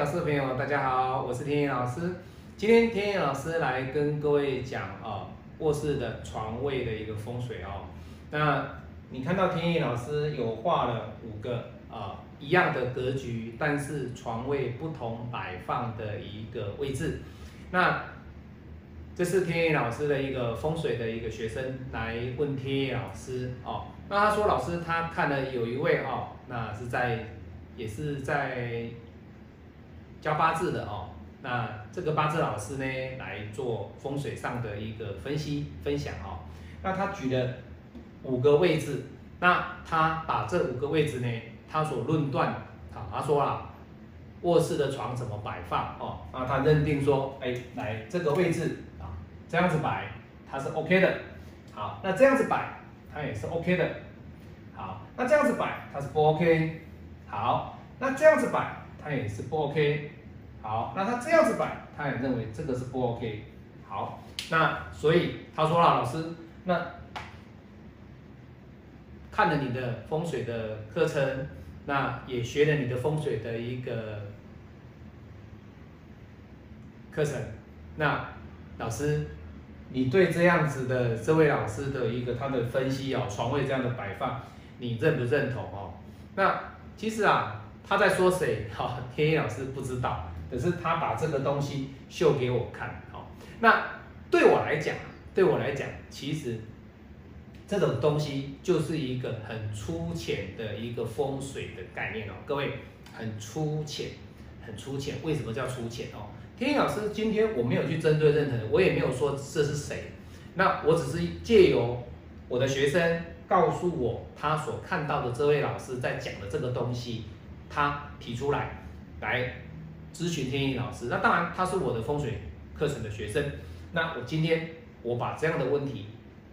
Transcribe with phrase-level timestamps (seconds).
[0.00, 2.00] 各位天野老师的朋友，大家好，我是天野老师。
[2.56, 5.28] 今天天野老师来跟各位讲啊，
[5.58, 7.84] 卧室的床位的一个风水哦。
[8.30, 8.66] 那
[9.10, 17.20] 你看到天野老师有画了五个啊一样的格局，但是床位不同摆放的一个位置。
[17.70, 18.02] 那
[19.14, 23.84] 这是天野老师的一个风水的一个学生来问天野老师哦。
[24.08, 27.26] 那他说老师他看了有一位哦，那是在
[27.76, 28.88] 也是在。
[30.20, 31.08] 教八字的哦，
[31.42, 32.84] 那这个八字老师呢
[33.18, 36.44] 来做风水上的一个分析分享哦。
[36.82, 37.54] 那他举了
[38.22, 39.02] 五个位置，
[39.40, 42.48] 那他把这五个位置呢，他所论断
[42.94, 43.70] 啊，他说啊，
[44.42, 46.18] 卧室的床怎么摆放哦？
[46.32, 49.08] 那他认定说，哎，来这个位置啊，
[49.48, 50.06] 这样子摆
[50.50, 51.14] 它是 OK 的。
[51.72, 52.78] 好，那这样子摆
[53.12, 53.88] 它也是 OK 的。
[54.74, 56.82] 好，那这样子摆它是不 OK。
[57.26, 58.79] 好，那这样子摆。
[59.02, 60.10] 他也是不 OK，
[60.60, 63.44] 好，那他这样子摆，他也认为这个是不 OK，
[63.88, 66.22] 好，那所以他说了，老师，
[66.64, 66.78] 那
[69.32, 71.46] 看了你的风水的课程，
[71.86, 74.20] 那也学了你的风水的一个
[77.10, 77.40] 课程，
[77.96, 78.28] 那
[78.78, 79.26] 老师，
[79.88, 84.40] 你对这样子的这位老师的一个他的分析哦，床位这样的摆放，
[84.78, 85.94] 你认不认同哦？
[86.36, 86.60] 那
[86.96, 87.56] 其实啊。
[87.90, 88.66] 他在说谁？
[88.72, 93.02] 好，天一老师不知道，可是他把这个东西秀给我看。
[93.10, 93.84] 好，那
[94.30, 94.94] 对我来讲，
[95.34, 96.56] 对我来讲，其实
[97.66, 102.32] 这种东西就是一个很粗浅的一个风水的概念哦。
[102.46, 102.74] 各位，
[103.12, 104.10] 很粗浅，
[104.64, 105.16] 很粗浅。
[105.24, 106.30] 为什么叫粗浅哦？
[106.56, 110.12] 天一老师今天我没有去针对任何人，我也没有说这是谁。
[110.54, 112.00] 那我只是借由
[112.48, 117.24] 我的学生告诉我他所看到的这位老师在讲的这个东西。
[117.70, 118.82] 他提出来
[119.20, 119.62] 来
[120.12, 122.40] 咨询天意老师，那当然他是我的风水
[122.76, 123.42] 课程的学生。
[123.92, 124.68] 那我今天
[125.02, 126.06] 我把这样的问题，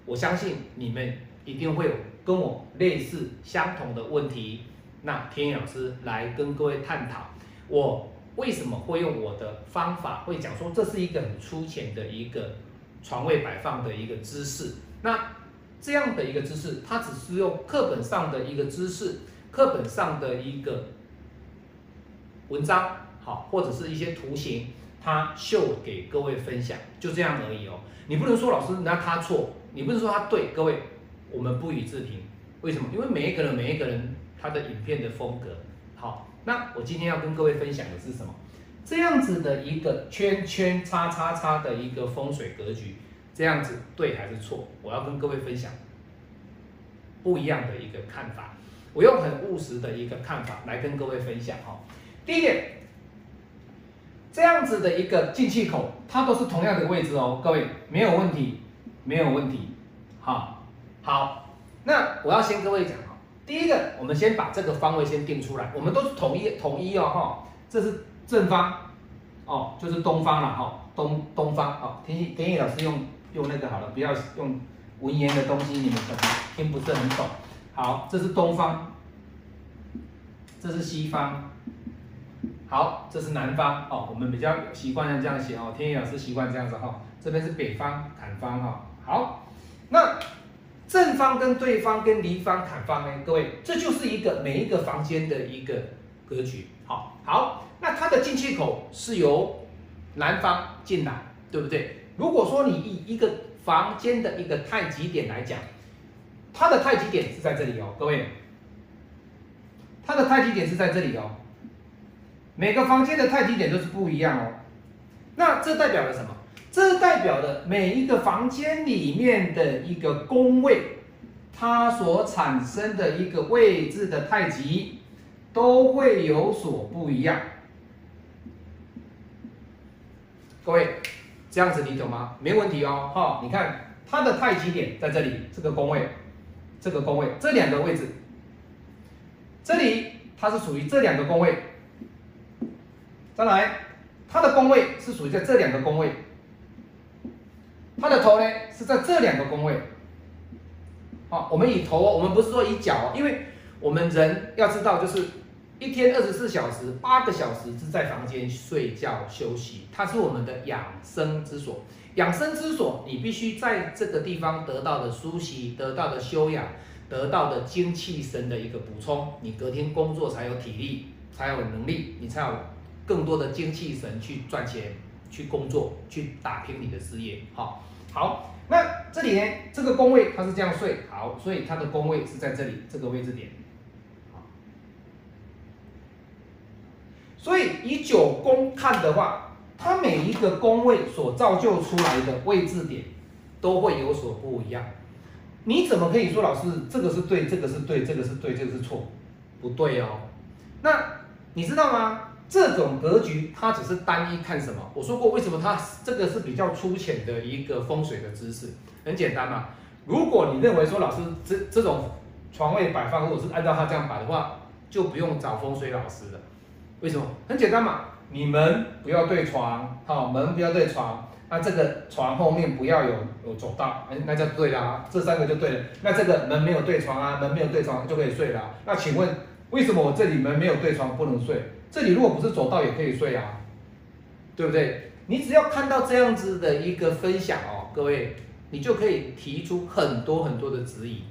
[0.05, 1.91] 我相信你们一定会有
[2.23, 4.61] 跟我类似相同的问题。
[5.01, 7.29] 那天意老师来跟各位探讨，
[7.67, 12.55] 我为什么会用我的方法，会讲说这是一个很粗浅的一个
[13.01, 14.75] 床位摆放的一个姿势。
[15.01, 15.31] 那
[15.81, 20.83] 这样的一个姿势，它只是用课本上的一个姿势，课本上的一个。
[22.49, 24.67] 文章好，或者是一些图形，
[25.03, 27.79] 他秀给各位分享，就这样而已哦。
[28.07, 30.79] 你不能说老师那他错，你不能说他对，各位
[31.31, 32.19] 我们不予置评。
[32.61, 32.87] 为什么？
[32.93, 35.55] 因为每一个人每一个人他的影片的风格
[35.95, 36.27] 好。
[36.45, 38.33] 那我今天要跟各位分享的是什么？
[38.85, 42.95] 这样子的一个圈圈叉叉叉的一个风水格局，
[43.35, 44.65] 这样子对还是错？
[44.81, 45.69] 我要跟各位分享
[47.21, 48.53] 不一样的一个看法。
[48.93, 51.77] 我用很务实的一个看法来跟各位分享哈。
[52.27, 52.71] 第一点，
[54.33, 58.59] 这样子的一个进气口，它都是同样的位置哦，各位没有问题，
[59.05, 59.69] 没有问题，
[60.19, 60.61] 好，
[61.01, 61.45] 好，
[61.85, 68.73] 那我要先各位讲哦，第一个，我们先把这个方位先定出来，我们都是统一统一哦哈，这是正方，
[69.45, 74.59] 哦，就是东方了哈，东东方，哦，田毅田毅老师用用那个好了，不要用
[74.99, 76.19] 文言的东西，你们可能
[76.57, 77.25] 听不是很懂，
[77.73, 78.91] 好，这是东方，
[80.59, 81.51] 这是西方。
[82.69, 85.73] 好，这是南方哦，我们比较习惯这样写哦。
[85.77, 88.85] 天野老师习惯这样子哈，这边是北方坎方哈。
[89.05, 89.47] 好，
[89.87, 90.19] 那
[90.85, 93.23] 正方跟对方跟离方坎方呢？
[93.25, 95.75] 各位，这就是一个每一个房间的一个
[96.27, 96.67] 格局。
[96.85, 99.65] 好，好，那它的进气口是由
[100.15, 101.13] 南方进来，
[101.49, 102.03] 对不对？
[102.17, 103.31] 如果说你以一个
[103.63, 105.57] 房间的一个太极点来讲，
[106.53, 108.27] 它的太极点是在这里哦，各位，
[110.05, 111.31] 它的太极点是在这里哦。
[112.59, 114.51] 每个房间的太极点都是不一样哦，
[115.35, 116.35] 那这代表了什么？
[116.71, 120.97] 这代表的每一个房间里面的一个宫位，
[121.53, 124.99] 它所产生的一个位置的太极
[125.53, 127.39] 都会有所不一样。
[130.65, 130.95] 各位，
[131.51, 132.35] 这样子你懂吗？
[132.41, 136.09] 没问题哦，哈，你看它的太极点在这里，这个宫位，
[136.81, 138.07] 这个宫位，这两个位置，
[139.63, 141.55] 这里它是属于这两个宫位。
[143.37, 143.81] 再来，
[144.27, 146.11] 它的宫位是属于在这两个宫位，
[148.01, 148.45] 它的头呢
[148.75, 149.79] 是在这两个宫位。
[151.29, 153.45] 好，我们以头，我们不是说以脚，因为
[153.79, 155.23] 我们人要知道，就是
[155.77, 161.81] 一天二十四小时，八个小时是在房间睡觉休息，它是我们的养生之所。
[162.15, 166.65] 养生之所，你必须在这个地方得到的梳洗，得到的修养，
[167.07, 172.47] 得到的精气神的一个补充，你隔天工作才有体力，才有能力，你才有。
[173.07, 174.91] 更多的精气神去赚钱、
[175.31, 177.39] 去工作、去打拼你的事业。
[177.55, 177.81] 好，
[178.13, 179.41] 好，那这里呢，
[179.73, 183.47] 这个宫位它是这样睡，好，所以它的宫位是在这里这个位置点。
[187.37, 193.05] 所以以九宫看的话，它每一个宫位所造就出来的位置点
[193.61, 194.83] 都会有所不一样。
[195.63, 199.07] 你怎么可以说老师这个是对，这个是对，这个是对，这个是错？
[199.61, 200.19] 不对哦。
[200.81, 201.03] 那
[201.53, 202.21] 你知道吗？
[202.49, 204.81] 这种格局它只是单一看什么？
[204.93, 208.67] 我说过为什么它这个是比较粗浅的一个风水的知识？
[209.03, 209.65] 很简单嘛。
[210.05, 212.09] 如果你认为说老师这这种
[212.53, 214.59] 床位摆放，如果是按照他这样摆的话，
[214.89, 216.39] 就不用找风水老师了。
[217.01, 217.25] 为什么？
[217.47, 223.13] 很简单嘛，你门不要对床，好，门不要对床，那这个床后面不要有
[223.45, 225.85] 有走道，哎，那就对了，这三个就对了。
[226.01, 228.61] 那这个门没有对床啊，门没有对床就可以睡了。
[228.85, 229.27] 那请问，
[229.69, 231.61] 为什么我这里门没有对床不能睡？
[231.91, 233.61] 这里如果不是走道也可以睡啊，
[234.55, 235.11] 对不对？
[235.27, 238.35] 你只要看到这样子的一个分享哦，各位，
[238.71, 241.23] 你就可以提出很多很多的质疑。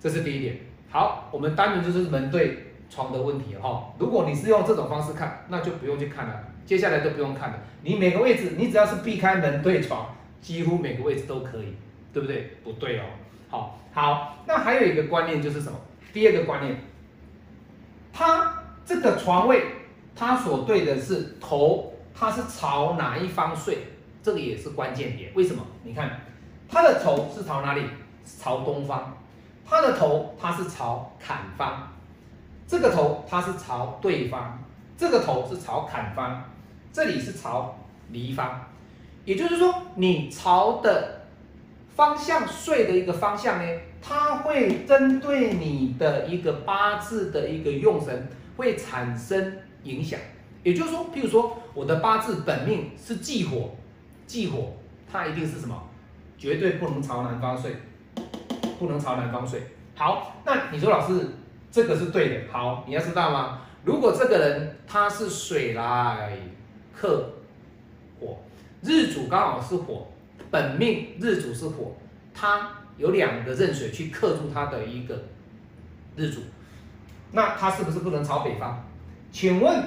[0.00, 0.58] 这是第一点。
[0.90, 2.62] 好，我们单纯就是门对。
[2.88, 7.58] 床的问题哈，如果你是用这种方式看，那就不用去看了，接下来都不用看了。
[7.82, 11.74] 你每个位置，你只要是避开门对床，几乎每个位置都可以，
[12.12, 12.52] 对不对？
[12.62, 13.02] 不对哦。
[13.48, 15.76] 好，好，那还有一个观念就是什么？
[16.12, 16.76] 第二个观念，
[18.12, 18.55] 它
[18.86, 19.64] 这个床位，
[20.14, 23.78] 它所对的是头，它是朝哪一方睡？
[24.22, 25.32] 这个也是关键点。
[25.34, 25.62] 为什么？
[25.82, 26.20] 你看，
[26.68, 27.82] 它的头是朝哪里？
[28.24, 29.16] 朝东方。
[29.68, 31.92] 它的头，它是朝坎方。
[32.68, 34.58] 这个头它是朝对方，
[34.96, 36.42] 这个头是朝坎方，
[36.92, 37.76] 这里是朝
[38.10, 38.60] 离方，
[39.24, 41.22] 也就是说你朝的
[41.94, 50.18] 方向睡的一个方向呢，它会针对你的一个八字的一个用神会产生影响。
[50.62, 53.70] 也就是说，譬如说我的八字本命是忌火，
[54.26, 54.72] 忌火
[55.10, 55.88] 它一定是什么？
[56.36, 57.76] 绝对不能朝南方睡，
[58.78, 59.62] 不能朝南方睡。
[59.94, 61.28] 好，那你说老师？
[61.70, 62.52] 这个是对的。
[62.52, 63.62] 好，你要知道吗？
[63.84, 66.36] 如果这个人他是水来
[66.94, 67.30] 克
[68.18, 68.38] 火，
[68.82, 70.08] 日主刚好是火，
[70.50, 71.94] 本命日主是火，
[72.34, 75.24] 他有两个壬水去克住他的一个
[76.16, 76.40] 日主，
[77.32, 78.74] 那他是不是不能朝北方？
[79.30, 79.82] 请问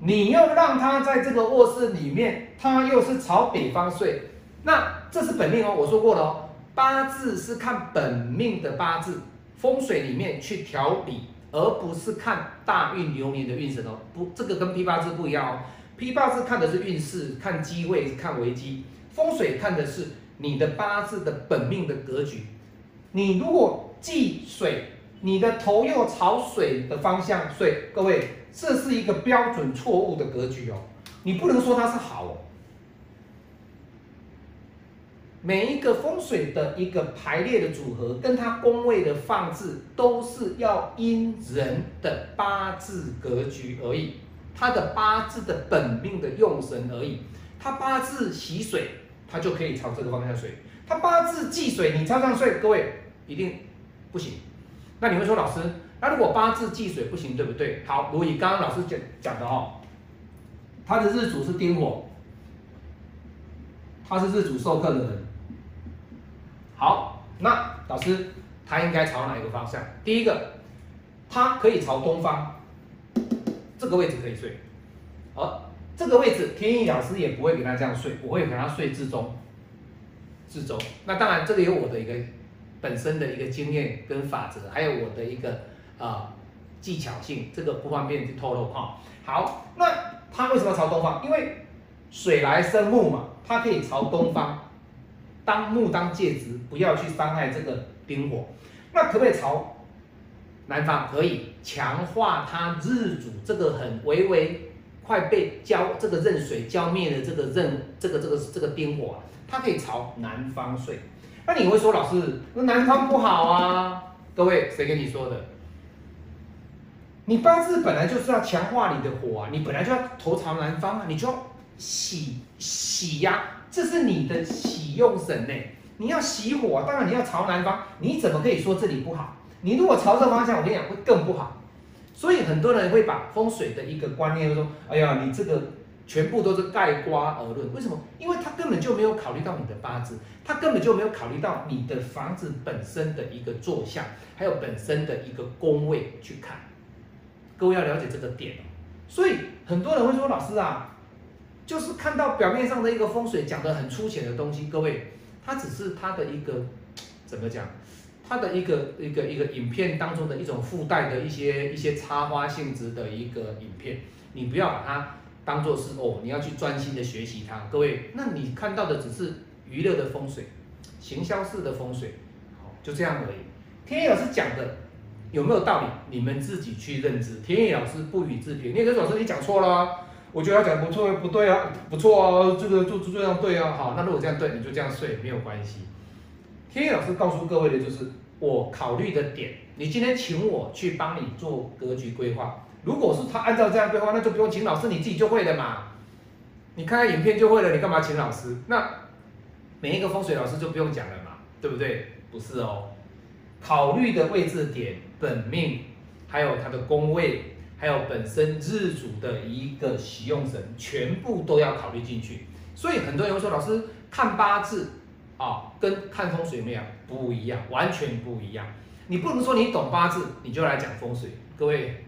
[0.00, 4.22] 你要让他在这个卧室里面，他又是朝北方睡，
[4.62, 5.74] 那这是本命哦。
[5.76, 9.20] 我说过了哦，八字是看本命的八字。
[9.56, 13.98] 风水里面去调理，而不是看大运流年的运势哦。
[14.12, 15.58] 不，这个跟批八字不一样哦。
[15.96, 18.84] 批八字看的是运势，看机会，看危机。
[19.10, 22.44] 风水看的是你的八字的本命的格局。
[23.12, 24.84] 你如果忌水，
[25.24, 30.76] 你的头又朝水的方向睡，各位，这是一个标准错误的格局哦。
[31.22, 32.36] 你不能说它是好哦。
[35.40, 44.16] 每一个风水的一个排列的组合，跟它宫位的放置，都是要因人的八字格局而已，
[44.54, 47.20] 他的八字的本命的用神而已。
[47.58, 48.90] 他八字喜水，
[49.26, 50.50] 他就可以朝这个方向睡；
[50.86, 52.92] 他八字忌水，你朝上睡，各位
[53.26, 53.54] 一定
[54.12, 54.34] 不行。
[55.04, 55.60] 那你会说，老师，
[56.00, 57.82] 那如果八字忌水不行，对不对？
[57.86, 59.72] 好，如以刚刚老师讲讲的哦，
[60.86, 62.08] 他的日主是丁火，
[64.08, 65.26] 他是日主受克的人。
[66.74, 68.30] 好，那老师
[68.64, 69.78] 他应该朝哪一个方向？
[70.02, 70.54] 第一个，
[71.28, 72.46] 他可以朝东方，
[73.78, 74.58] 这个位置可以睡。
[75.34, 79.36] 好，这个位置天意老师也不会给他这样睡，我会给他睡至中，
[80.48, 80.80] 至中。
[81.04, 82.14] 那当然，这个有我的一个
[82.84, 85.62] 本身的一个经验跟法则，还有我的一个
[85.98, 86.34] 啊
[86.82, 89.00] 技巧性，这个不方便去透露哈。
[89.24, 89.86] 好，那
[90.30, 91.24] 他为什么朝东方？
[91.24, 91.64] 因为
[92.10, 94.68] 水来生木嘛，它可以朝东方。
[95.46, 98.44] 当木当介质，不要去伤害这个丁火。
[98.92, 99.76] 那可不可以朝
[100.66, 101.08] 南方？
[101.10, 104.70] 可以强化它日主这个很微微
[105.02, 110.98] 快被浇这个壬水浇灭的这个壬这个这个这个丁火，它可以朝南方睡。
[111.46, 114.02] 那你会说老师，那南方不好啊？
[114.34, 115.44] 各位谁跟你说的？
[117.26, 121.34] 你八字本来就是要强化你的火啊，你本来就要头朝南方啊，你就要
[121.78, 123.44] 喜喜呀。
[123.70, 125.54] 这是你的喜用神呢，
[125.96, 127.80] 你要喜火，当然你要朝南方。
[127.98, 129.36] 你怎么可以说这里不好？
[129.62, 131.56] 你如果朝这方向，我跟你讲会更不好。
[132.14, 135.60] 所以很多人会把风水的一个观念说：“哎呀，你这个
[136.06, 137.98] 全部都是盖瓜而论。”为什么？
[138.18, 144.04] 因为他根本就没有考虑到你的八字，他根本就没有考虑到你的房子本身的一个坐向，
[144.36, 146.56] 还有本身的一个宫位去看。
[147.56, 148.56] 各位要了解这个点。
[149.08, 150.96] 所以很多人会说，老师啊，
[151.66, 155.12] 就是看到表面上的一个风水讲的很粗浅的东西，各位，
[155.44, 156.64] 它只是它的一个
[157.26, 157.66] 怎么讲？
[158.26, 164.00] 它的一个一个一个影片当中的一种附带的一些一些插花性质的一个影片，
[164.32, 169.32] 你不要把它当做是哦，你要去专心的学习它，各位，那你看到的只是
[169.68, 170.44] 娱乐的风水，
[171.00, 172.14] 行销式的风水，
[172.62, 173.36] 好，就这样而已。
[173.86, 174.76] 天野老师讲的
[175.30, 175.86] 有没有道理？
[176.16, 177.40] 你们自己去认知。
[177.40, 178.72] 天野老师不予置评。
[178.74, 179.98] 那个老师你讲错了，
[180.32, 185.80] 我觉得他讲不错，不对啊，不错啊，这个就就这样对啊，好，那如果这样对，你就这样睡，没有关系。
[186.72, 189.52] 天野老师告诉各位的就是我考虑的点。
[189.76, 195.84] 你今天请我去帮你做格局规划，如果是他按照这样规划，那就不用请老师，你自己就会了嘛。
[196.76, 198.56] 你看看影片就会了，你干嘛请老师？
[198.66, 198.88] 那
[199.80, 202.12] 每一个风水老师就不用讲了嘛，对不对？
[202.30, 202.90] 不是哦，
[203.60, 205.80] 考虑的位置点、本命，
[206.28, 212.46] 还有他的宫位，还有本身日主的一个喜用神，全部都要考虑进去。
[212.74, 214.90] 所以很多人会说，老师看八字。
[215.36, 218.64] 啊，跟看风水没有不一样，完全不一样。
[219.08, 222.04] 你不能说你懂八字，你就来讲风水，各位，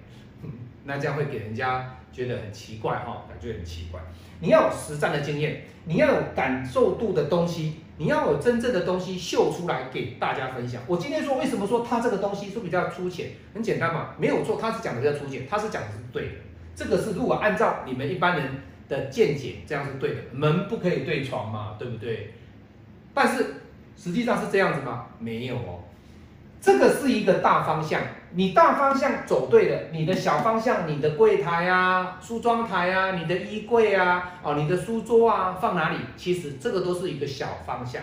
[0.85, 4.01] 那这样会给人家觉得很奇怪哈，感觉很奇怪。
[4.41, 10.83] 你要有实战的经验，你要有感受度的东西，你要有真正的东西秀出来给大家分享。
[10.87, 16.35] 我今天说为什么说他这个东西是比较粗浅，很简单嘛，没有错，他是讲的比较粗浅，他是讲的是对的。
[16.75, 18.51] 这个是如果按照你们一般人
[18.89, 20.21] 的见解，这样是对的。
[20.33, 22.35] 门不可以对床嘛，对不对？
[23.15, 23.55] 但是
[23.97, 25.07] 实际上是这样子吗？
[25.19, 25.83] 没有哦，
[26.67, 28.01] 这个是一个大方向，
[28.33, 35.99] 你大方向走对了，你的小方向，你的柜台啊、梳妆台啊、你的衣柜啊、哦、你的书桌啊放哪里？
[36.17, 38.03] 其实这个都是一个小方向，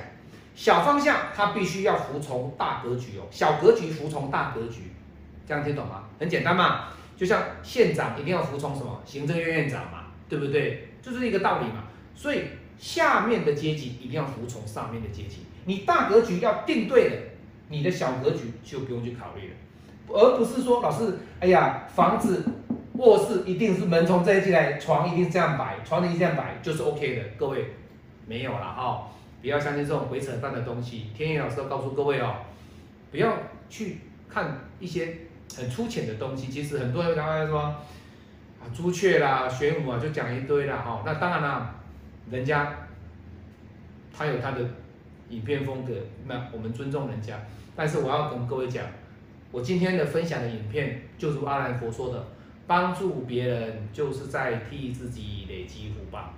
[0.56, 4.94] 小方向它必须要服从大格局哦，小格局服从大格局，
[5.46, 6.04] 这样听懂吗？
[6.18, 6.86] 很简单嘛，
[7.18, 10.94] 就像县长一定要服从什么行政院院长嘛，对不对？
[11.02, 11.84] 就是一个道理嘛，
[12.16, 12.44] 所以。
[12.80, 17.16] 下面的阶级一定要服从上面的阶级，你大格局要定对了，
[17.70, 19.56] 你的小格局就不用去考虑了，
[20.10, 22.44] 而不是说老师，哎呀，房子
[22.94, 27.74] 卧室一定是门从这一进来，床一定是这样摆，床一定这样摆就是 OK 的，各位
[28.28, 29.10] 没有了哈，
[29.42, 31.08] 不要相信这种鬼扯淡的东西。
[31.16, 32.36] 天野老师都告诉各位哦，
[33.12, 33.34] 不要
[33.70, 35.18] 去看一些
[35.58, 37.82] 很粗浅的东西，其实很多人讲来说啊
[38.74, 41.76] 朱雀啦、玄武啊，就讲一堆啦哈，那当然啦。
[42.32, 42.74] 人家
[44.18, 44.62] 他有他的
[45.34, 45.94] 影片风格，
[46.28, 47.40] 那我们尊重人家。
[47.76, 48.86] 但是我要跟各位讲，
[49.52, 52.26] 我今天的分享的影片，就如阿兰佛说的，
[52.68, 56.34] 帮助别人就是在替自己累积福报。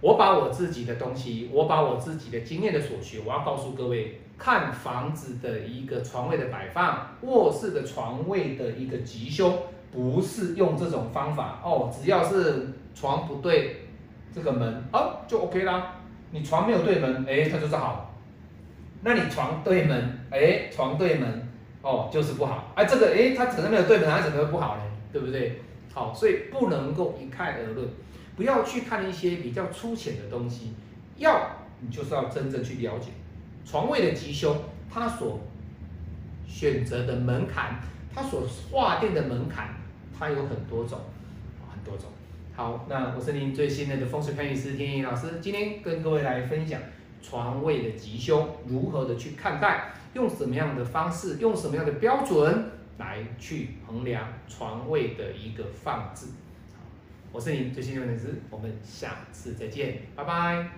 [0.00, 9.56] 我把我自己的东西，我把我自己的经验的所学，我要告诉各位，看房子的一个床位的摆放，卧室的床位的一个吉凶，
[9.92, 13.84] 不是用这种方法哦，只要是床不对。
[14.30, 15.94] 这个门哦，就 OK 啦。
[16.30, 18.07] 你床没有对门，哎，它就是好。
[19.02, 21.48] 那你床对门，哎，床对门，
[21.82, 22.72] 哦，就是不好。
[22.74, 24.82] 哎，这个哎，它可能没有对门，它怎么会不好呢？
[25.12, 25.60] 对不对？
[25.92, 27.88] 好，所以不能够一概而论，
[28.36, 30.74] 不要去看一些比较粗浅的东西。
[31.16, 31.50] 要
[31.80, 33.10] 你就是要真正去了解
[33.64, 34.56] 床位的吉凶，
[34.90, 35.40] 它所
[36.46, 37.80] 选择的门槛，
[38.14, 39.68] 它所划定的门槛，
[40.16, 40.98] 它有很多种，
[41.72, 42.10] 很多种。
[42.54, 46.80] 好，那我是您最信任的风水配运师天意老师，今天跟各位来分享
[47.22, 56.26] 床位的吉凶如何的去看待，用什么样的方式，用什么样的标准来去衡量床位的一个放置。
[57.30, 60.70] 我是您最信任的师，我们下次再见，拜拜。